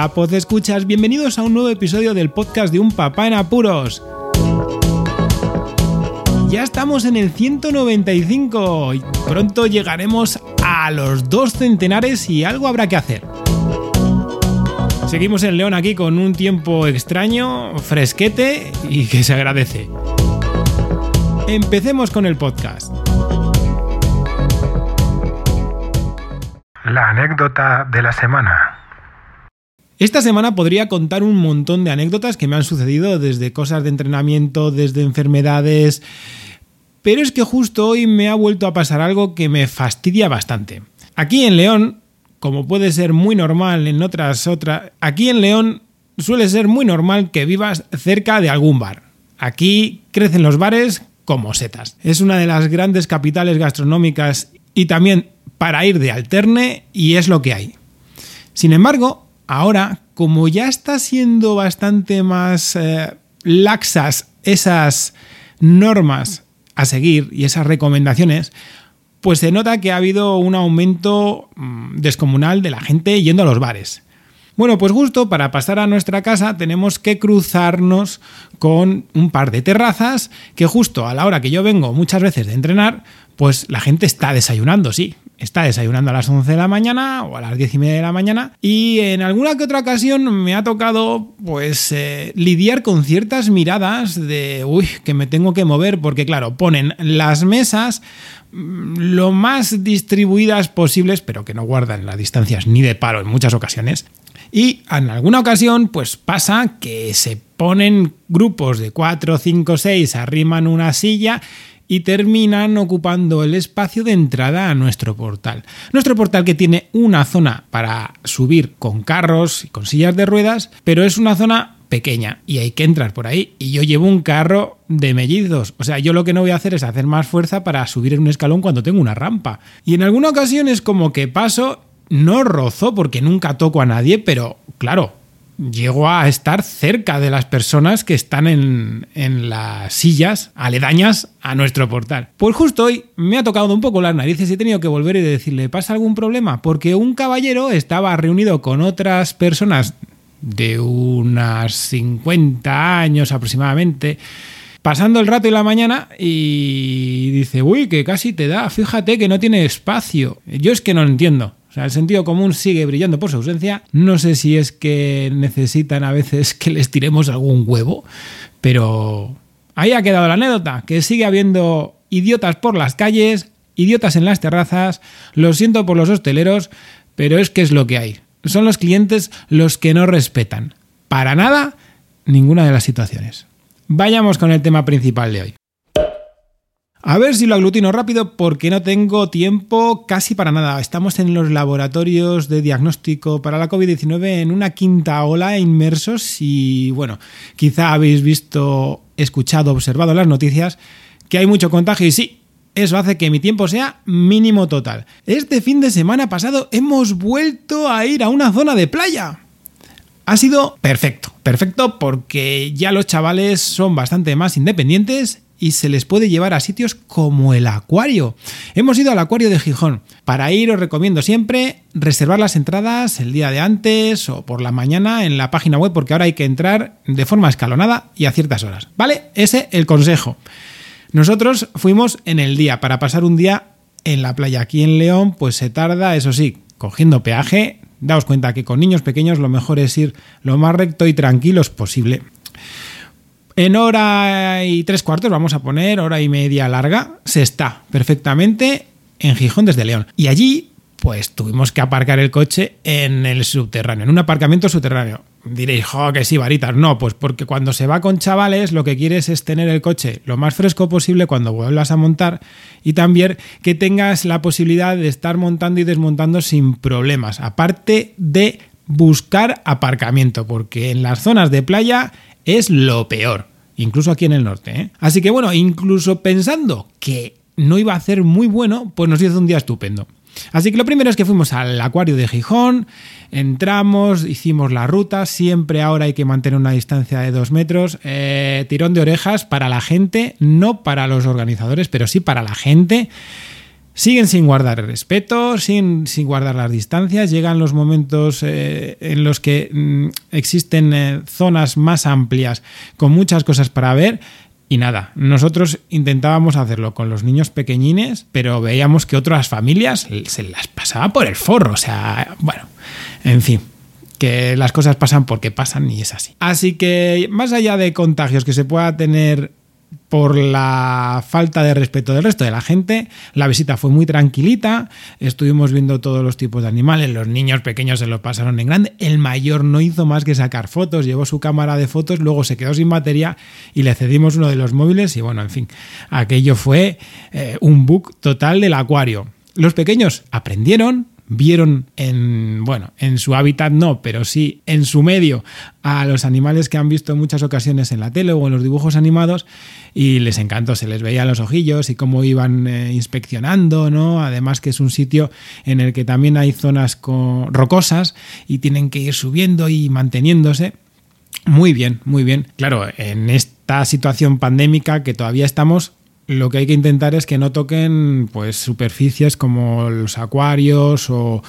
Hola, 0.00 0.14
Poz 0.14 0.32
Escuchas, 0.32 0.86
bienvenidos 0.86 1.38
a 1.38 1.42
un 1.42 1.52
nuevo 1.52 1.68
episodio 1.68 2.14
del 2.14 2.30
podcast 2.30 2.72
de 2.72 2.78
Un 2.78 2.90
Papá 2.90 3.26
en 3.26 3.34
Apuros. 3.34 4.02
Ya 6.48 6.62
estamos 6.62 7.04
en 7.04 7.18
el 7.18 7.30
195 7.30 8.94
y 8.94 9.02
pronto 9.28 9.66
llegaremos 9.66 10.40
a 10.64 10.90
los 10.90 11.28
dos 11.28 11.52
centenares 11.52 12.30
y 12.30 12.44
algo 12.44 12.66
habrá 12.66 12.88
que 12.88 12.96
hacer. 12.96 13.26
Seguimos 15.06 15.42
en 15.42 15.58
León 15.58 15.74
aquí 15.74 15.94
con 15.94 16.18
un 16.18 16.32
tiempo 16.32 16.86
extraño, 16.86 17.78
fresquete 17.78 18.72
y 18.88 19.06
que 19.06 19.22
se 19.22 19.34
agradece. 19.34 19.90
Empecemos 21.46 22.10
con 22.10 22.24
el 22.24 22.36
podcast. 22.36 22.90
La 26.86 27.10
anécdota 27.10 27.86
de 27.92 28.00
la 28.00 28.12
semana. 28.12 28.69
Esta 30.00 30.22
semana 30.22 30.54
podría 30.54 30.88
contar 30.88 31.22
un 31.22 31.36
montón 31.36 31.84
de 31.84 31.90
anécdotas 31.90 32.38
que 32.38 32.48
me 32.48 32.56
han 32.56 32.64
sucedido 32.64 33.18
desde 33.18 33.52
cosas 33.52 33.82
de 33.82 33.90
entrenamiento, 33.90 34.70
desde 34.70 35.02
enfermedades, 35.02 36.00
pero 37.02 37.20
es 37.20 37.32
que 37.32 37.42
justo 37.42 37.86
hoy 37.86 38.06
me 38.06 38.30
ha 38.30 38.34
vuelto 38.34 38.66
a 38.66 38.72
pasar 38.72 39.02
algo 39.02 39.34
que 39.34 39.50
me 39.50 39.66
fastidia 39.66 40.30
bastante. 40.30 40.82
Aquí 41.16 41.44
en 41.44 41.58
León, 41.58 42.00
como 42.38 42.66
puede 42.66 42.92
ser 42.92 43.12
muy 43.12 43.36
normal 43.36 43.86
en 43.86 44.02
otras 44.02 44.46
otras, 44.46 44.92
aquí 45.02 45.28
en 45.28 45.42
León 45.42 45.82
suele 46.16 46.48
ser 46.48 46.66
muy 46.66 46.86
normal 46.86 47.30
que 47.30 47.44
vivas 47.44 47.84
cerca 47.94 48.40
de 48.40 48.48
algún 48.48 48.78
bar. 48.78 49.02
Aquí 49.36 50.00
crecen 50.12 50.42
los 50.42 50.56
bares 50.56 51.02
como 51.26 51.52
setas. 51.52 51.98
Es 52.02 52.22
una 52.22 52.38
de 52.38 52.46
las 52.46 52.68
grandes 52.68 53.06
capitales 53.06 53.58
gastronómicas 53.58 54.50
y 54.72 54.86
también 54.86 55.28
para 55.58 55.84
ir 55.84 55.98
de 55.98 56.10
alterne 56.10 56.84
y 56.94 57.16
es 57.16 57.28
lo 57.28 57.42
que 57.42 57.52
hay. 57.52 57.74
Sin 58.54 58.72
embargo, 58.72 59.29
ahora, 59.50 59.98
como 60.14 60.46
ya 60.46 60.68
está 60.68 61.00
siendo 61.00 61.56
bastante 61.56 62.22
más 62.22 62.76
eh, 62.76 63.16
laxas 63.42 64.28
esas 64.44 65.12
normas 65.58 66.44
a 66.76 66.84
seguir 66.84 67.28
y 67.32 67.44
esas 67.44 67.66
recomendaciones, 67.66 68.52
pues 69.20 69.40
se 69.40 69.50
nota 69.50 69.80
que 69.80 69.90
ha 69.90 69.96
habido 69.96 70.36
un 70.36 70.54
aumento 70.54 71.50
mm, 71.56 71.96
descomunal 71.96 72.62
de 72.62 72.70
la 72.70 72.80
gente 72.80 73.20
yendo 73.22 73.42
a 73.42 73.46
los 73.46 73.58
bares. 73.58 74.04
Bueno, 74.60 74.76
pues 74.76 74.92
justo 74.92 75.30
para 75.30 75.50
pasar 75.50 75.78
a 75.78 75.86
nuestra 75.86 76.20
casa 76.20 76.58
tenemos 76.58 76.98
que 76.98 77.18
cruzarnos 77.18 78.20
con 78.58 79.06
un 79.14 79.30
par 79.30 79.52
de 79.52 79.62
terrazas 79.62 80.30
que 80.54 80.66
justo 80.66 81.06
a 81.06 81.14
la 81.14 81.24
hora 81.24 81.40
que 81.40 81.50
yo 81.50 81.62
vengo 81.62 81.94
muchas 81.94 82.20
veces 82.20 82.46
de 82.46 82.52
entrenar, 82.52 83.02
pues 83.36 83.64
la 83.70 83.80
gente 83.80 84.04
está 84.04 84.34
desayunando, 84.34 84.92
sí, 84.92 85.14
está 85.38 85.62
desayunando 85.62 86.10
a 86.10 86.12
las 86.12 86.28
11 86.28 86.50
de 86.50 86.56
la 86.58 86.68
mañana 86.68 87.24
o 87.24 87.38
a 87.38 87.40
las 87.40 87.56
10 87.56 87.72
y 87.72 87.78
media 87.78 87.94
de 87.94 88.02
la 88.02 88.12
mañana 88.12 88.52
y 88.60 89.00
en 89.00 89.22
alguna 89.22 89.56
que 89.56 89.64
otra 89.64 89.78
ocasión 89.78 90.30
me 90.44 90.54
ha 90.54 90.62
tocado 90.62 91.32
pues 91.42 91.90
eh, 91.92 92.32
lidiar 92.36 92.82
con 92.82 93.02
ciertas 93.02 93.48
miradas 93.48 94.14
de 94.14 94.64
uy 94.66 94.86
que 95.04 95.14
me 95.14 95.26
tengo 95.26 95.54
que 95.54 95.64
mover 95.64 95.98
porque 95.98 96.26
claro 96.26 96.58
ponen 96.58 96.94
las 96.98 97.44
mesas 97.44 98.02
lo 98.52 99.32
más 99.32 99.84
distribuidas 99.84 100.68
posibles 100.68 101.20
pero 101.20 101.44
que 101.44 101.54
no 101.54 101.62
guardan 101.62 102.06
las 102.06 102.16
distancias 102.16 102.66
ni 102.66 102.82
de 102.82 102.94
paro 102.94 103.20
en 103.20 103.26
muchas 103.28 103.54
ocasiones 103.54 104.06
y 104.52 104.82
en 104.90 105.10
alguna 105.10 105.40
ocasión 105.40 105.88
pues 105.88 106.16
pasa 106.16 106.78
que 106.80 107.14
se 107.14 107.36
ponen 107.56 108.14
grupos 108.28 108.78
de 108.78 108.90
4, 108.90 109.38
5, 109.38 109.76
6 109.76 110.16
arriman 110.16 110.66
una 110.66 110.92
silla 110.92 111.40
y 111.86 112.00
terminan 112.00 112.78
ocupando 112.78 113.42
el 113.42 113.54
espacio 113.54 114.04
de 114.04 114.12
entrada 114.12 114.70
a 114.70 114.76
nuestro 114.76 115.16
portal. 115.16 115.64
Nuestro 115.92 116.14
portal 116.14 116.44
que 116.44 116.54
tiene 116.54 116.88
una 116.92 117.24
zona 117.24 117.64
para 117.70 118.14
subir 118.22 118.74
con 118.78 119.02
carros 119.02 119.64
y 119.64 119.68
con 119.70 119.86
sillas 119.86 120.14
de 120.14 120.24
ruedas, 120.24 120.70
pero 120.84 121.02
es 121.02 121.18
una 121.18 121.34
zona 121.34 121.79
pequeña 121.90 122.40
y 122.46 122.58
hay 122.58 122.70
que 122.70 122.84
entrar 122.84 123.12
por 123.12 123.26
ahí. 123.26 123.54
Y 123.58 123.72
yo 123.72 123.82
llevo 123.82 124.06
un 124.06 124.22
carro 124.22 124.78
de 124.88 125.12
mellizos. 125.12 125.74
O 125.76 125.84
sea, 125.84 125.98
yo 125.98 126.14
lo 126.14 126.24
que 126.24 126.32
no 126.32 126.40
voy 126.40 126.52
a 126.52 126.56
hacer 126.56 126.72
es 126.72 126.82
hacer 126.82 127.06
más 127.06 127.26
fuerza 127.26 127.62
para 127.62 127.86
subir 127.86 128.14
en 128.14 128.20
un 128.20 128.28
escalón 128.28 128.62
cuando 128.62 128.82
tengo 128.82 129.00
una 129.00 129.14
rampa. 129.14 129.60
Y 129.84 129.92
en 129.92 130.02
alguna 130.02 130.30
ocasión 130.30 130.68
es 130.68 130.80
como 130.80 131.12
que 131.12 131.28
paso, 131.28 131.82
no 132.08 132.44
rozo 132.44 132.94
porque 132.94 133.20
nunca 133.20 133.58
toco 133.58 133.82
a 133.82 133.86
nadie, 133.86 134.18
pero 134.18 134.56
claro, 134.78 135.12
llego 135.58 136.08
a 136.08 136.26
estar 136.26 136.62
cerca 136.62 137.20
de 137.20 137.30
las 137.30 137.44
personas 137.44 138.04
que 138.04 138.14
están 138.14 138.46
en, 138.46 139.50
las 139.50 139.92
sillas 139.92 140.52
aledañas 140.54 141.28
a 141.42 141.54
nuestro 141.54 141.88
portal. 141.88 142.30
Pues 142.36 142.56
justo 142.56 142.84
hoy 142.84 143.04
me 143.16 143.36
ha 143.36 143.44
tocado 143.44 143.72
un 143.74 143.80
poco 143.80 144.00
las 144.00 144.14
narices 144.14 144.48
y 144.48 144.54
he 144.54 144.56
tenido 144.56 144.80
que 144.80 144.88
volver 144.88 145.16
y 145.16 145.20
decirle, 145.22 145.68
¿pasa 145.68 145.92
algún 145.92 146.14
problema? 146.14 146.62
Porque 146.62 146.94
un 146.94 147.14
caballero 147.14 147.70
estaba 147.70 148.16
reunido 148.16 148.62
con 148.62 148.80
otras 148.80 149.34
personas 149.34 149.94
de 150.40 150.80
unas 150.80 151.74
50 151.74 153.00
años 153.00 153.32
aproximadamente, 153.32 154.18
pasando 154.82 155.20
el 155.20 155.26
rato 155.26 155.48
y 155.48 155.50
la 155.50 155.62
mañana 155.62 156.08
y 156.18 157.30
dice, 157.32 157.62
uy, 157.62 157.88
que 157.88 158.04
casi 158.04 158.32
te 158.32 158.48
da, 158.48 158.70
fíjate 158.70 159.18
que 159.18 159.28
no 159.28 159.38
tiene 159.38 159.64
espacio. 159.64 160.38
Yo 160.46 160.72
es 160.72 160.80
que 160.80 160.94
no 160.94 161.02
entiendo. 161.02 161.54
O 161.68 161.72
sea, 161.72 161.84
el 161.84 161.90
sentido 161.90 162.24
común 162.24 162.52
sigue 162.52 162.84
brillando 162.84 163.18
por 163.18 163.30
su 163.30 163.36
ausencia. 163.36 163.84
No 163.92 164.18
sé 164.18 164.34
si 164.34 164.56
es 164.56 164.72
que 164.72 165.30
necesitan 165.32 166.02
a 166.02 166.12
veces 166.12 166.52
que 166.54 166.70
les 166.70 166.90
tiremos 166.90 167.28
algún 167.28 167.64
huevo, 167.66 168.04
pero 168.60 169.36
ahí 169.76 169.92
ha 169.92 170.02
quedado 170.02 170.26
la 170.26 170.34
anécdota, 170.34 170.82
que 170.86 171.00
sigue 171.00 171.24
habiendo 171.24 171.94
idiotas 172.08 172.56
por 172.56 172.76
las 172.76 172.96
calles, 172.96 173.52
idiotas 173.76 174.16
en 174.16 174.24
las 174.24 174.40
terrazas. 174.40 175.00
Lo 175.34 175.52
siento 175.52 175.86
por 175.86 175.96
los 175.96 176.08
hosteleros, 176.08 176.70
pero 177.14 177.38
es 177.38 177.50
que 177.50 177.62
es 177.62 177.70
lo 177.70 177.86
que 177.86 177.98
hay. 177.98 178.16
Son 178.44 178.64
los 178.64 178.78
clientes 178.78 179.30
los 179.48 179.78
que 179.78 179.94
no 179.94 180.06
respetan. 180.06 180.74
Para 181.08 181.34
nada, 181.34 181.76
ninguna 182.24 182.64
de 182.64 182.72
las 182.72 182.84
situaciones. 182.84 183.46
Vayamos 183.88 184.38
con 184.38 184.52
el 184.52 184.62
tema 184.62 184.84
principal 184.84 185.32
de 185.32 185.42
hoy. 185.42 185.54
A 187.02 187.16
ver 187.16 187.34
si 187.34 187.46
lo 187.46 187.54
aglutino 187.54 187.92
rápido 187.92 188.36
porque 188.36 188.68
no 188.68 188.82
tengo 188.82 189.30
tiempo 189.30 190.06
casi 190.06 190.34
para 190.34 190.52
nada. 190.52 190.78
Estamos 190.80 191.18
en 191.18 191.32
los 191.32 191.50
laboratorios 191.50 192.48
de 192.48 192.60
diagnóstico 192.60 193.40
para 193.40 193.56
la 193.58 193.70
COVID-19 193.70 194.42
en 194.42 194.52
una 194.52 194.70
quinta 194.70 195.24
ola 195.24 195.58
inmersos 195.58 196.36
y 196.40 196.90
bueno, 196.90 197.18
quizá 197.56 197.94
habéis 197.94 198.22
visto, 198.22 199.02
escuchado, 199.16 199.72
observado 199.72 200.12
las 200.12 200.26
noticias 200.26 200.78
que 201.30 201.38
hay 201.38 201.46
mucho 201.46 201.70
contagio 201.70 202.06
y 202.06 202.12
sí, 202.12 202.40
eso 202.74 202.96
hace 202.96 203.16
que 203.16 203.30
mi 203.30 203.40
tiempo 203.40 203.68
sea 203.68 204.00
mínimo 204.04 204.68
total. 204.68 205.06
Este 205.26 205.60
fin 205.60 205.80
de 205.80 205.90
semana 205.90 206.28
pasado 206.28 206.68
hemos 206.72 207.14
vuelto 207.14 207.90
a 207.90 208.06
ir 208.06 208.22
a 208.22 208.28
una 208.28 208.52
zona 208.52 208.74
de 208.74 208.86
playa. 208.86 209.40
Ha 210.26 210.36
sido 210.36 210.78
perfecto, 210.80 211.32
perfecto 211.42 211.98
porque 211.98 212.72
ya 212.74 212.92
los 212.92 213.06
chavales 213.06 213.60
son 213.60 213.94
bastante 213.94 214.36
más 214.36 214.56
independientes 214.56 215.42
y 215.60 215.72
se 215.72 215.88
les 215.88 216.06
puede 216.06 216.30
llevar 216.30 216.54
a 216.54 216.60
sitios 216.60 216.94
como 216.94 217.52
el 217.52 217.66
acuario. 217.66 218.34
Hemos 218.74 218.98
ido 218.98 219.12
al 219.12 219.18
acuario 219.18 219.50
de 219.50 219.58
Gijón. 219.58 220.02
Para 220.24 220.50
ir 220.52 220.70
os 220.70 220.80
recomiendo 220.80 221.20
siempre 221.20 221.82
reservar 221.92 222.38
las 222.38 222.56
entradas 222.56 223.20
el 223.20 223.32
día 223.32 223.50
de 223.50 223.60
antes 223.60 224.28
o 224.30 224.46
por 224.46 224.62
la 224.62 224.72
mañana 224.72 225.24
en 225.24 225.36
la 225.36 225.50
página 225.50 225.76
web 225.76 225.92
porque 225.92 226.14
ahora 226.14 226.24
hay 226.24 226.32
que 226.32 226.46
entrar 226.46 227.00
de 227.06 227.26
forma 227.26 227.48
escalonada 227.48 228.10
y 228.16 228.24
a 228.24 228.32
ciertas 228.32 228.64
horas. 228.64 228.88
¿Vale? 228.96 229.24
Ese 229.34 229.68
el 229.70 229.84
consejo. 229.84 230.36
Nosotros 231.12 231.68
fuimos 231.74 232.18
en 232.24 232.38
el 232.38 232.56
día 232.56 232.80
para 232.80 232.98
pasar 232.98 233.24
un 233.24 233.36
día 233.36 233.68
en 234.04 234.22
la 234.22 234.34
playa. 234.34 234.60
Aquí 234.60 234.82
en 234.82 234.98
León 234.98 235.34
pues 235.38 235.56
se 235.56 235.70
tarda, 235.70 236.16
eso 236.16 236.32
sí, 236.32 236.58
cogiendo 236.78 237.22
peaje. 237.22 237.80
Daos 238.00 238.24
cuenta 238.24 238.54
que 238.54 238.64
con 238.64 238.80
niños 238.80 239.02
pequeños 239.02 239.38
lo 239.38 239.48
mejor 239.48 239.78
es 239.78 239.96
ir 239.98 240.14
lo 240.42 240.56
más 240.56 240.74
recto 240.74 241.06
y 241.06 241.12
tranquilos 241.12 241.68
posible. 241.68 242.22
En 243.56 243.76
hora 243.76 244.64
y 244.64 244.84
tres 244.84 245.02
cuartos, 245.02 245.30
vamos 245.30 245.52
a 245.52 245.58
poner 245.62 246.00
hora 246.00 246.20
y 246.20 246.28
media 246.28 246.68
larga, 246.68 247.18
se 247.24 247.42
está 247.42 247.82
perfectamente 247.90 248.86
en 249.18 249.36
Gijón 249.36 249.66
desde 249.66 249.84
León. 249.84 250.06
Y 250.16 250.28
allí, 250.28 250.69
pues 251.00 251.30
tuvimos 251.30 251.72
que 251.72 251.80
aparcar 251.80 252.18
el 252.18 252.30
coche 252.30 252.76
en 252.84 253.26
el 253.26 253.44
subterráneo, 253.44 254.04
en 254.04 254.10
un 254.10 254.18
aparcamiento 254.18 254.68
subterráneo. 254.68 255.22
Diréis, 255.44 255.86
jo, 255.86 256.12
que 256.12 256.26
sí, 256.26 256.36
varitas. 256.36 256.76
No, 256.76 256.98
pues 256.98 257.14
porque 257.14 257.46
cuando 257.46 257.72
se 257.72 257.86
va 257.86 258.02
con 258.02 258.18
chavales, 258.18 258.72
lo 258.72 258.84
que 258.84 258.96
quieres 258.96 259.30
es 259.30 259.44
tener 259.44 259.68
el 259.70 259.80
coche 259.80 260.20
lo 260.26 260.36
más 260.36 260.54
fresco 260.54 260.88
posible 260.90 261.26
cuando 261.26 261.52
vuelvas 261.52 261.90
a 261.90 261.96
montar 261.96 262.40
y 262.84 262.92
también 262.92 263.38
que 263.62 263.74
tengas 263.74 264.26
la 264.26 264.42
posibilidad 264.42 264.96
de 264.96 265.08
estar 265.08 265.38
montando 265.38 265.80
y 265.80 265.84
desmontando 265.84 266.42
sin 266.42 266.74
problemas. 266.74 267.40
Aparte 267.40 268.14
de 268.18 268.60
buscar 268.86 269.62
aparcamiento, 269.64 270.46
porque 270.46 270.90
en 270.90 271.02
las 271.02 271.22
zonas 271.22 271.50
de 271.50 271.62
playa 271.62 272.12
es 272.44 272.68
lo 272.68 273.08
peor 273.08 273.48
incluso 273.82 274.10
aquí 274.10 274.26
en 274.26 274.32
el 274.32 274.44
norte. 274.44 274.78
¿eh? 274.78 274.90
Así 275.00 275.20
que 275.20 275.30
bueno, 275.30 275.52
incluso 275.52 276.22
pensando 276.22 276.86
que 276.98 277.36
no 277.56 277.78
iba 277.78 277.94
a 277.94 278.00
ser 278.00 278.22
muy 278.22 278.46
bueno, 278.46 278.92
pues 278.94 279.08
nos 279.08 279.20
hizo 279.22 279.38
un 279.38 279.46
día 279.46 279.56
estupendo. 279.56 280.06
Así 280.52 280.70
que 280.70 280.76
lo 280.76 280.84
primero 280.84 281.10
es 281.10 281.16
que 281.16 281.24
fuimos 281.24 281.52
al 281.52 281.80
acuario 281.80 282.16
de 282.16 282.28
Gijón, 282.28 282.86
entramos, 283.30 284.24
hicimos 284.24 284.72
la 284.72 284.86
ruta, 284.86 285.26
siempre 285.26 285.82
ahora 285.82 286.06
hay 286.06 286.12
que 286.12 286.24
mantener 286.24 286.58
una 286.58 286.72
distancia 286.72 287.20
de 287.20 287.30
dos 287.30 287.52
metros, 287.52 287.98
eh, 288.04 288.66
tirón 288.68 288.94
de 288.94 289.00
orejas 289.00 289.44
para 289.44 289.68
la 289.68 289.80
gente, 289.80 290.36
no 290.38 290.82
para 290.82 291.06
los 291.06 291.26
organizadores, 291.26 291.88
pero 291.88 292.06
sí 292.06 292.20
para 292.20 292.42
la 292.42 292.54
gente. 292.54 293.08
siguen 293.92 294.28
sin 294.28 294.46
guardar 294.46 294.80
el 294.80 294.86
respeto, 294.86 295.58
siguen 295.58 296.06
sin 296.06 296.26
guardar 296.26 296.54
las 296.54 296.70
distancias, 296.70 297.30
llegan 297.30 297.58
los 297.58 297.74
momentos 297.74 298.42
eh, 298.42 298.96
en 299.00 299.24
los 299.24 299.40
que 299.40 299.68
mm, 299.70 300.08
existen 300.30 300.92
eh, 300.94 301.20
zonas 301.26 301.76
más 301.76 302.06
amplias 302.06 302.62
con 302.96 303.12
muchas 303.12 303.44
cosas 303.44 303.68
para 303.68 303.92
ver. 303.94 304.20
Y 304.72 304.78
nada, 304.78 305.10
nosotros 305.16 305.80
intentábamos 305.88 306.54
hacerlo 306.54 306.94
con 306.94 307.10
los 307.10 307.24
niños 307.24 307.50
pequeñines, 307.50 308.26
pero 308.30 308.60
veíamos 308.60 309.04
que 309.04 309.16
otras 309.16 309.48
familias 309.48 310.06
se 310.26 310.42
las 310.44 310.68
pasaba 310.68 311.12
por 311.12 311.26
el 311.26 311.34
forro. 311.34 311.72
O 311.72 311.76
sea, 311.76 312.36
bueno, 312.38 312.62
en 313.24 313.42
fin, 313.42 313.60
que 314.18 314.56
las 314.56 314.70
cosas 314.70 314.94
pasan 314.94 315.26
porque 315.26 315.50
pasan 315.50 315.90
y 315.90 316.00
es 316.00 316.14
así. 316.14 316.36
Así 316.38 316.74
que 316.74 317.26
más 317.32 317.52
allá 317.52 317.76
de 317.76 317.92
contagios 317.92 318.44
que 318.44 318.52
se 318.52 318.64
pueda 318.64 318.96
tener 318.96 319.50
por 320.10 320.36
la 320.36 321.24
falta 321.26 321.62
de 321.62 321.72
respeto 321.72 322.12
del 322.12 322.24
resto 322.24 322.44
de 322.44 322.50
la 322.50 322.60
gente. 322.60 323.08
La 323.32 323.46
visita 323.46 323.78
fue 323.78 323.90
muy 323.90 324.04
tranquilita, 324.04 324.90
estuvimos 325.20 325.72
viendo 325.72 326.00
todos 326.00 326.22
los 326.22 326.36
tipos 326.36 326.62
de 326.62 326.68
animales, 326.68 327.08
los 327.10 327.28
niños 327.28 327.62
pequeños 327.62 328.00
se 328.00 328.06
lo 328.06 328.20
pasaron 328.20 328.60
en 328.60 328.66
grande, 328.66 328.92
el 328.98 329.18
mayor 329.18 329.64
no 329.64 329.80
hizo 329.80 330.04
más 330.04 330.24
que 330.24 330.34
sacar 330.34 330.68
fotos, 330.68 331.06
llevó 331.06 331.24
su 331.24 331.40
cámara 331.40 331.76
de 331.76 331.86
fotos, 331.86 332.18
luego 332.18 332.44
se 332.44 332.56
quedó 332.56 332.74
sin 332.74 332.88
batería 332.88 333.36
y 333.72 333.84
le 333.84 333.94
cedimos 333.94 334.36
uno 334.36 334.48
de 334.48 334.56
los 334.56 334.72
móviles 334.72 335.16
y 335.16 335.20
bueno, 335.20 335.42
en 335.42 335.50
fin, 335.50 335.68
aquello 336.10 336.56
fue 336.56 336.98
eh, 337.32 337.56
un 337.60 337.86
bug 337.86 338.14
total 338.20 338.60
del 338.60 338.74
acuario. 338.74 339.28
Los 339.54 339.74
pequeños 339.74 340.24
aprendieron, 340.30 341.06
vieron 341.30 341.86
en, 341.96 342.64
bueno, 342.64 342.92
en 342.98 343.18
su 343.18 343.36
hábitat 343.36 343.72
no, 343.72 344.02
pero 344.02 344.24
sí 344.24 344.62
en 344.66 344.84
su 344.84 345.04
medio 345.04 345.44
a 345.82 346.04
los 346.04 346.24
animales 346.24 346.68
que 346.68 346.76
han 346.76 346.88
visto 346.88 347.12
en 347.12 347.18
muchas 347.18 347.44
ocasiones 347.44 347.92
en 347.92 348.00
la 348.00 348.10
tele 348.10 348.32
o 348.32 348.46
en 348.48 348.52
los 348.52 348.64
dibujos 348.64 348.96
animados 348.96 349.46
y 349.94 350.18
les 350.18 350.38
encantó, 350.38 350.74
se 350.74 350.88
les 350.88 351.02
veía 351.02 351.24
los 351.24 351.38
ojillos 351.38 351.88
y 351.88 351.94
cómo 351.94 352.24
iban 352.24 352.66
eh, 352.66 352.92
inspeccionando, 352.92 353.90
¿no? 353.90 354.22
Además 354.22 354.60
que 354.60 354.70
es 354.70 354.80
un 354.80 354.90
sitio 354.90 355.30
en 355.64 355.80
el 355.80 355.92
que 355.92 356.04
también 356.04 356.36
hay 356.36 356.50
zonas 356.50 356.98
rocosas 357.00 358.16
y 358.48 358.58
tienen 358.58 358.90
que 358.90 358.98
ir 358.98 359.14
subiendo 359.14 359.68
y 359.68 359.88
manteniéndose. 359.88 360.74
Muy 361.46 361.72
bien, 361.72 362.00
muy 362.04 362.24
bien. 362.24 362.48
Claro, 362.56 362.88
en 362.96 363.30
esta 363.30 363.84
situación 363.84 364.40
pandémica 364.40 365.04
que 365.04 365.14
todavía 365.14 365.46
estamos, 365.46 365.92
lo 366.30 366.48
que 366.48 366.58
hay 366.58 366.66
que 366.66 366.72
intentar 366.72 367.16
es 367.16 367.26
que 367.26 367.38
no 367.38 367.50
toquen 367.50 368.28
pues 368.32 368.54
superficies 368.54 369.36
como 369.36 369.90
los 369.90 370.16
acuarios 370.16 371.10
o, 371.10 371.42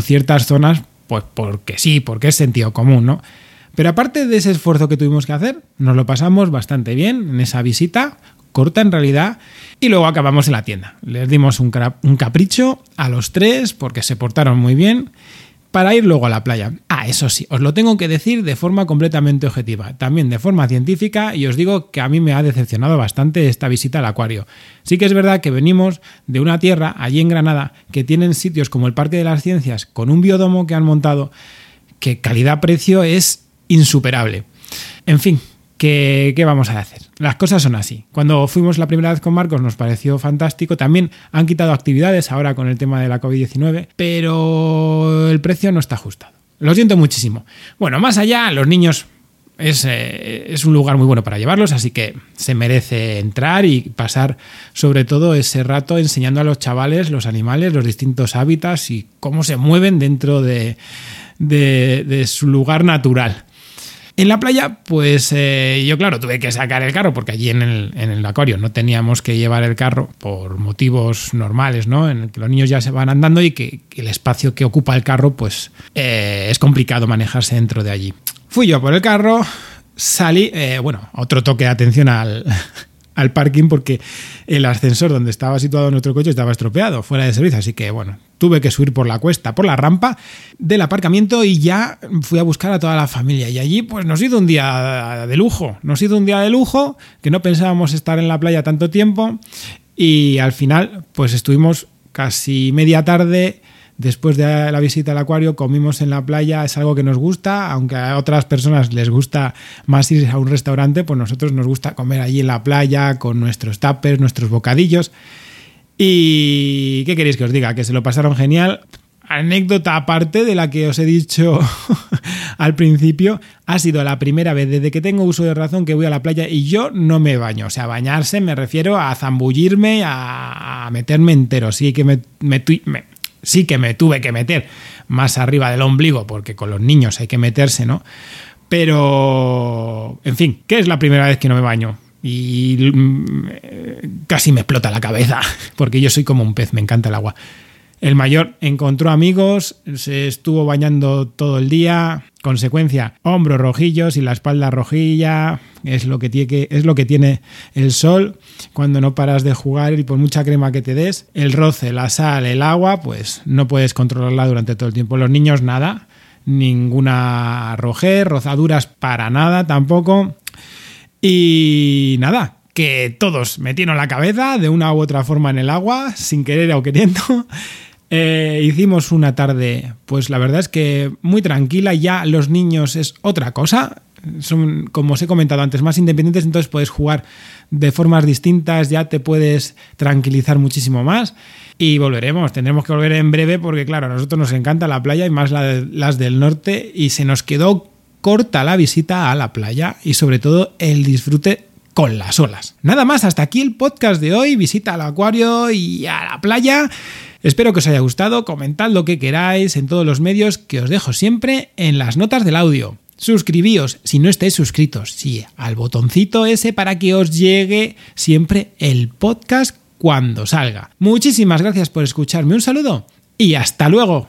ciertas 0.00 0.46
zonas, 0.46 0.82
pues 1.08 1.24
porque 1.34 1.76
sí, 1.76 1.98
porque 1.98 2.28
es 2.28 2.36
sentido 2.36 2.72
común, 2.72 3.04
¿no? 3.04 3.20
Pero 3.74 3.88
aparte 3.88 4.28
de 4.28 4.36
ese 4.36 4.52
esfuerzo 4.52 4.88
que 4.88 4.96
tuvimos 4.96 5.26
que 5.26 5.32
hacer, 5.32 5.64
nos 5.78 5.96
lo 5.96 6.06
pasamos 6.06 6.52
bastante 6.52 6.94
bien 6.94 7.30
en 7.30 7.40
esa 7.40 7.62
visita, 7.62 8.18
corta 8.52 8.80
en 8.80 8.92
realidad, 8.92 9.38
y 9.80 9.88
luego 9.88 10.06
acabamos 10.06 10.46
en 10.46 10.52
la 10.52 10.62
tienda. 10.62 10.98
Les 11.02 11.28
dimos 11.28 11.58
un 11.58 11.72
capricho 12.16 12.80
a 12.96 13.08
los 13.08 13.32
tres 13.32 13.74
porque 13.74 14.02
se 14.02 14.14
portaron 14.14 14.56
muy 14.56 14.76
bien 14.76 15.10
para 15.70 15.94
ir 15.94 16.04
luego 16.04 16.26
a 16.26 16.30
la 16.30 16.44
playa. 16.44 16.72
Ah, 16.88 17.06
eso 17.06 17.28
sí, 17.28 17.46
os 17.50 17.60
lo 17.60 17.74
tengo 17.74 17.96
que 17.96 18.08
decir 18.08 18.42
de 18.42 18.56
forma 18.56 18.86
completamente 18.86 19.46
objetiva, 19.46 19.96
también 19.98 20.30
de 20.30 20.38
forma 20.38 20.66
científica, 20.68 21.34
y 21.34 21.46
os 21.46 21.56
digo 21.56 21.90
que 21.90 22.00
a 22.00 22.08
mí 22.08 22.20
me 22.20 22.32
ha 22.32 22.42
decepcionado 22.42 22.96
bastante 22.96 23.48
esta 23.48 23.68
visita 23.68 23.98
al 23.98 24.06
acuario. 24.06 24.46
Sí 24.82 24.98
que 24.98 25.04
es 25.04 25.12
verdad 25.12 25.40
que 25.40 25.50
venimos 25.50 26.00
de 26.26 26.40
una 26.40 26.58
tierra, 26.58 26.94
allí 26.98 27.20
en 27.20 27.28
Granada, 27.28 27.74
que 27.92 28.04
tienen 28.04 28.34
sitios 28.34 28.70
como 28.70 28.86
el 28.86 28.94
Parque 28.94 29.18
de 29.18 29.24
las 29.24 29.42
Ciencias, 29.42 29.86
con 29.86 30.10
un 30.10 30.20
biodomo 30.20 30.66
que 30.66 30.74
han 30.74 30.84
montado, 30.84 31.30
que 32.00 32.20
calidad-precio 32.20 33.02
es 33.02 33.44
insuperable. 33.68 34.44
En 35.06 35.20
fin, 35.20 35.40
¿Qué, 35.78 36.42
vamos 36.44 36.70
a 36.70 36.80
hacer? 36.80 37.02
Las 37.18 37.36
cosas 37.36 37.62
son 37.62 37.76
así. 37.76 38.04
Cuando 38.10 38.48
fuimos 38.48 38.78
la 38.78 38.88
primera 38.88 39.12
vez 39.12 39.20
con 39.20 39.32
Marcos 39.32 39.62
nos 39.62 39.76
pareció 39.76 40.18
fantástico. 40.18 40.76
También 40.76 41.12
han 41.30 41.46
quitado 41.46 41.72
actividades 41.72 42.32
ahora 42.32 42.56
con 42.56 42.66
el 42.66 42.76
tema 42.76 43.00
de 43.00 43.08
la 43.08 43.20
COVID-19, 43.20 43.86
pero 43.94 45.30
el 45.30 45.40
precio 45.40 45.70
no 45.70 45.78
está 45.78 45.94
ajustado. 45.94 46.32
Lo 46.58 46.74
siento 46.74 46.96
muchísimo. 46.96 47.46
Bueno, 47.78 48.00
más 48.00 48.18
allá, 48.18 48.50
los 48.50 48.66
niños 48.66 49.06
es, 49.56 49.84
eh, 49.84 50.52
es, 50.52 50.64
un 50.64 50.72
lugar 50.72 50.96
muy 50.96 51.06
bueno 51.06 51.22
para 51.22 51.38
llevarlos, 51.38 51.70
así 51.70 51.92
que 51.92 52.16
se 52.36 52.56
merece 52.56 53.20
entrar 53.20 53.64
y 53.64 53.82
pasar 53.82 54.36
sobre 54.72 55.04
todo 55.04 55.34
ese 55.34 55.62
rato 55.62 55.96
enseñando 55.96 56.40
a 56.40 56.44
los 56.44 56.58
chavales 56.58 57.10
los 57.10 57.26
animales, 57.26 57.72
los 57.72 57.84
distintos 57.84 58.34
hábitats 58.34 58.90
y 58.90 59.06
cómo 59.20 59.44
se 59.44 59.56
mueven 59.56 60.00
dentro 60.00 60.42
de, 60.42 60.76
de 61.38 62.24
su 62.26 62.48
lugar 62.48 62.82
natural. 62.82 63.44
En 64.18 64.26
la 64.26 64.40
playa, 64.40 64.80
pues 64.84 65.30
eh, 65.30 65.84
yo, 65.86 65.96
claro, 65.96 66.18
tuve 66.18 66.40
que 66.40 66.50
sacar 66.50 66.82
el 66.82 66.92
carro 66.92 67.14
porque 67.14 67.30
allí 67.30 67.50
en 67.50 67.62
el, 67.62 67.92
en 67.96 68.10
el, 68.10 68.26
acuario 68.26 68.58
no 68.58 68.72
teníamos 68.72 69.22
que 69.22 69.36
llevar 69.36 69.62
el 69.62 69.76
carro 69.76 70.08
por 70.18 70.58
motivos 70.58 71.34
normales, 71.34 71.86
¿no? 71.86 72.10
En 72.10 72.22
el 72.24 72.30
que 72.32 72.40
los 72.40 72.50
niños 72.50 72.68
ya 72.68 72.80
se 72.80 72.90
van 72.90 73.10
andando 73.10 73.40
y 73.40 73.52
que, 73.52 73.78
el 73.94 74.08
espacio 74.08 74.56
que 74.56 74.64
ocupa 74.64 74.96
el 74.96 75.04
carro, 75.04 75.36
pues 75.36 75.70
eh, 75.94 76.48
es 76.50 76.58
complicado 76.58 77.06
manejarse 77.06 77.54
dentro 77.54 77.84
de 77.84 77.92
allí. 77.92 78.12
Fui 78.48 78.66
yo 78.66 78.80
por 78.80 78.92
el 78.92 79.00
carro, 79.00 79.46
salí, 79.94 80.50
eh, 80.52 80.80
bueno, 80.80 81.10
otro 81.12 81.44
toque 81.44 81.62
de 81.62 81.70
atención 81.70 82.08
al, 82.08 82.44
al 83.14 83.32
parking 83.32 83.68
porque 83.68 84.00
el 84.48 84.64
ascensor 84.64 85.12
donde 85.12 85.30
estaba 85.30 85.60
situado 85.60 85.92
nuestro 85.92 86.12
coche 86.12 86.30
estaba 86.30 86.50
estropeado, 86.50 87.04
fuera 87.04 87.24
de 87.24 87.32
servicio, 87.32 87.60
así 87.60 87.72
que 87.72 87.92
bueno, 87.92 88.18
tuve 88.38 88.60
que 88.60 88.70
subir 88.70 88.92
por 88.92 89.06
la 89.06 89.18
cuesta, 89.18 89.54
por 89.54 89.66
la 89.66 89.76
rampa 89.76 90.16
del 90.58 90.80
aparcamiento 90.80 91.44
y 91.44 91.58
ya 91.58 91.98
fui 92.22 92.38
a 92.38 92.42
buscar 92.42 92.72
a 92.72 92.78
toda 92.78 92.96
la 92.96 93.06
familia 93.06 93.48
y 93.48 93.58
allí 93.58 93.82
pues 93.82 94.06
nos 94.06 94.22
hizo 94.22 94.38
un 94.38 94.46
día 94.46 95.26
de 95.26 95.36
lujo, 95.36 95.76
nos 95.82 96.00
hizo 96.00 96.16
un 96.16 96.26
día 96.26 96.40
de 96.40 96.50
lujo 96.50 96.96
que 97.20 97.30
no 97.30 97.42
pensábamos 97.42 97.92
estar 97.92 98.18
en 98.18 98.28
la 98.28 98.40
playa 98.40 98.62
tanto 98.62 98.90
tiempo 98.90 99.38
y 99.96 100.38
al 100.38 100.52
final 100.52 101.04
pues 101.12 101.34
estuvimos 101.34 101.88
casi 102.12 102.70
media 102.72 103.04
tarde 103.04 103.62
Después 103.98 104.36
de 104.36 104.70
la 104.70 104.78
visita 104.78 105.10
al 105.10 105.18
acuario 105.18 105.56
comimos 105.56 106.00
en 106.02 106.10
la 106.10 106.24
playa, 106.24 106.64
es 106.64 106.78
algo 106.78 106.94
que 106.94 107.02
nos 107.02 107.18
gusta, 107.18 107.72
aunque 107.72 107.96
a 107.96 108.16
otras 108.16 108.44
personas 108.44 108.94
les 108.94 109.10
gusta 109.10 109.54
más 109.86 110.12
ir 110.12 110.28
a 110.28 110.38
un 110.38 110.46
restaurante, 110.46 111.02
pues 111.02 111.18
nosotros 111.18 111.52
nos 111.52 111.66
gusta 111.66 111.96
comer 111.96 112.20
allí 112.20 112.38
en 112.38 112.46
la 112.46 112.62
playa 112.62 113.18
con 113.18 113.40
nuestros 113.40 113.80
tapers, 113.80 114.20
nuestros 114.20 114.50
bocadillos. 114.50 115.10
¿Y 115.98 117.04
qué 117.04 117.16
queréis 117.16 117.36
que 117.36 117.44
os 117.44 117.52
diga? 117.52 117.74
Que 117.74 117.82
se 117.82 117.92
lo 117.92 118.04
pasaron 118.04 118.36
genial. 118.36 118.82
Anécdota 119.20 119.96
aparte 119.96 120.44
de 120.44 120.54
la 120.54 120.70
que 120.70 120.88
os 120.88 120.98
he 120.98 121.04
dicho 121.04 121.58
al 122.58 122.74
principio, 122.76 123.40
ha 123.66 123.78
sido 123.78 124.02
la 124.02 124.18
primera 124.18 124.54
vez 124.54 124.70
desde 124.70 124.90
que 124.90 125.02
tengo 125.02 125.24
uso 125.24 125.44
de 125.44 125.52
razón 125.52 125.84
que 125.84 125.92
voy 125.92 126.06
a 126.06 126.10
la 126.10 126.22
playa 126.22 126.48
y 126.48 126.64
yo 126.64 126.90
no 126.90 127.20
me 127.20 127.36
baño. 127.36 127.66
O 127.66 127.70
sea, 127.70 127.86
bañarse 127.86 128.40
me 128.40 128.54
refiero 128.54 128.96
a 128.96 129.14
zambullirme, 129.14 130.02
a, 130.06 130.88
meterme 130.92 131.32
entero. 131.32 131.72
Sí 131.72 131.92
que 131.92 132.04
me, 132.04 132.20
sí 133.42 133.66
que 133.66 133.76
me 133.76 133.94
tuve 133.94 134.22
que 134.22 134.32
meter 134.32 134.66
más 135.08 135.36
arriba 135.36 135.70
del 135.70 135.82
ombligo, 135.82 136.26
porque 136.26 136.54
con 136.54 136.70
los 136.70 136.80
niños 136.80 137.20
hay 137.20 137.26
que 137.26 137.38
meterse, 137.38 137.84
¿no? 137.84 138.02
Pero, 138.68 140.20
en 140.24 140.36
fin, 140.36 140.62
¿qué 140.66 140.78
es 140.78 140.88
la 140.88 140.98
primera 140.98 141.26
vez 141.26 141.38
que 141.38 141.48
no 141.48 141.54
me 141.54 141.60
baño? 141.60 141.98
Y 142.22 142.90
mm, 142.92 144.24
casi 144.26 144.52
me 144.52 144.60
explota 144.60 144.90
la 144.90 145.00
cabeza, 145.00 145.40
porque 145.76 146.00
yo 146.00 146.10
soy 146.10 146.24
como 146.24 146.42
un 146.42 146.54
pez, 146.54 146.72
me 146.72 146.80
encanta 146.80 147.08
el 147.08 147.14
agua. 147.14 147.34
El 148.00 148.14
mayor 148.14 148.54
encontró 148.60 149.10
amigos, 149.10 149.76
se 149.96 150.28
estuvo 150.28 150.64
bañando 150.64 151.26
todo 151.26 151.58
el 151.58 151.68
día, 151.68 152.26
consecuencia, 152.42 153.14
hombros 153.22 153.60
rojillos 153.60 154.16
y 154.16 154.20
la 154.20 154.30
espalda 154.30 154.70
rojilla, 154.70 155.60
es 155.82 156.06
lo 156.06 156.20
que 156.20 156.30
tiene, 156.30 156.68
es 156.70 156.84
lo 156.84 156.94
que 156.94 157.06
tiene 157.06 157.42
el 157.74 157.90
sol 157.90 158.38
cuando 158.72 159.00
no 159.00 159.16
paras 159.16 159.42
de 159.42 159.52
jugar 159.52 159.98
y 159.98 160.04
por 160.04 160.16
mucha 160.16 160.44
crema 160.44 160.70
que 160.70 160.80
te 160.80 160.94
des, 160.94 161.26
el 161.34 161.52
roce, 161.52 161.92
la 161.92 162.08
sal, 162.08 162.46
el 162.46 162.62
agua, 162.62 163.00
pues 163.00 163.42
no 163.46 163.66
puedes 163.66 163.94
controlarla 163.94 164.46
durante 164.46 164.76
todo 164.76 164.88
el 164.88 164.94
tiempo. 164.94 165.16
Los 165.16 165.30
niños 165.30 165.62
nada, 165.62 166.06
ninguna 166.44 167.74
rojer, 167.76 168.28
rozaduras 168.28 168.86
para 168.86 169.28
nada 169.28 169.66
tampoco. 169.66 170.36
Y 171.20 172.16
nada, 172.20 172.58
que 172.74 173.16
todos 173.18 173.58
metieron 173.58 173.96
la 173.96 174.06
cabeza 174.06 174.56
de 174.58 174.68
una 174.68 174.92
u 174.92 175.00
otra 175.00 175.24
forma 175.24 175.50
en 175.50 175.58
el 175.58 175.70
agua, 175.70 176.12
sin 176.14 176.44
querer 176.44 176.72
o 176.72 176.82
queriendo. 176.82 177.20
Eh, 178.10 178.62
hicimos 178.64 179.12
una 179.12 179.34
tarde, 179.34 179.92
pues 180.06 180.30
la 180.30 180.38
verdad 180.38 180.60
es 180.60 180.70
que 180.70 181.12
muy 181.20 181.42
tranquila, 181.42 181.92
ya 181.92 182.24
los 182.24 182.48
niños 182.48 182.96
es 182.96 183.12
otra 183.20 183.52
cosa, 183.52 184.00
son, 184.40 184.86
como 184.90 185.12
os 185.12 185.20
he 185.20 185.26
comentado 185.26 185.60
antes, 185.60 185.82
más 185.82 185.98
independientes, 185.98 186.46
entonces 186.46 186.68
puedes 186.68 186.88
jugar 186.88 187.24
de 187.70 187.92
formas 187.92 188.24
distintas, 188.24 188.88
ya 188.88 189.10
te 189.10 189.20
puedes 189.20 189.76
tranquilizar 189.96 190.58
muchísimo 190.58 191.04
más 191.04 191.34
y 191.76 191.98
volveremos, 191.98 192.52
tendremos 192.52 192.84
que 192.84 192.94
volver 192.94 193.12
en 193.12 193.30
breve 193.30 193.58
porque 193.58 193.84
claro, 193.84 194.06
a 194.06 194.08
nosotros 194.08 194.38
nos 194.38 194.52
encanta 194.52 194.88
la 194.88 195.02
playa 195.02 195.26
y 195.26 195.30
más 195.30 195.50
las 195.50 196.18
del 196.18 196.40
norte 196.40 196.90
y 196.94 197.10
se 197.10 197.26
nos 197.26 197.42
quedó 197.42 197.90
corta 198.20 198.64
la 198.64 198.76
visita 198.76 199.30
a 199.30 199.34
la 199.34 199.52
playa 199.52 199.96
y 200.04 200.14
sobre 200.14 200.38
todo 200.38 200.74
el 200.78 201.04
disfrute 201.04 201.66
con 201.94 202.18
las 202.18 202.38
olas. 202.38 202.76
Nada 202.82 203.04
más, 203.04 203.24
hasta 203.24 203.42
aquí 203.42 203.60
el 203.60 203.74
podcast 203.74 204.20
de 204.20 204.32
hoy, 204.32 204.54
visita 204.54 204.94
al 204.94 205.00
acuario 205.00 205.70
y 205.70 206.06
a 206.06 206.24
la 206.24 206.40
playa. 206.40 206.88
Espero 207.42 207.72
que 207.72 207.80
os 207.80 207.86
haya 207.86 208.00
gustado, 208.00 208.44
comentad 208.44 208.90
lo 208.90 209.04
que 209.04 209.18
queráis 209.18 209.76
en 209.76 209.86
todos 209.86 210.06
los 210.06 210.20
medios 210.20 210.58
que 210.58 210.80
os 210.80 210.90
dejo 210.90 211.12
siempre 211.12 211.70
en 211.76 211.98
las 211.98 212.16
notas 212.16 212.44
del 212.44 212.56
audio. 212.56 212.96
Suscribíos 213.16 213.98
si 214.04 214.20
no 214.20 214.28
estáis 214.28 214.54
suscritos, 214.54 215.12
sí, 215.12 215.44
al 215.56 215.74
botoncito 215.74 216.46
ese 216.46 216.72
para 216.72 217.00
que 217.00 217.14
os 217.14 217.36
llegue 217.36 217.96
siempre 218.14 218.72
el 218.78 219.08
podcast 219.08 219.76
cuando 219.98 220.46
salga. 220.46 220.90
Muchísimas 221.00 221.62
gracias 221.62 221.90
por 221.90 222.04
escucharme, 222.04 222.54
un 222.54 222.62
saludo 222.62 223.06
y 223.36 223.54
hasta 223.54 223.88
luego. 223.88 224.28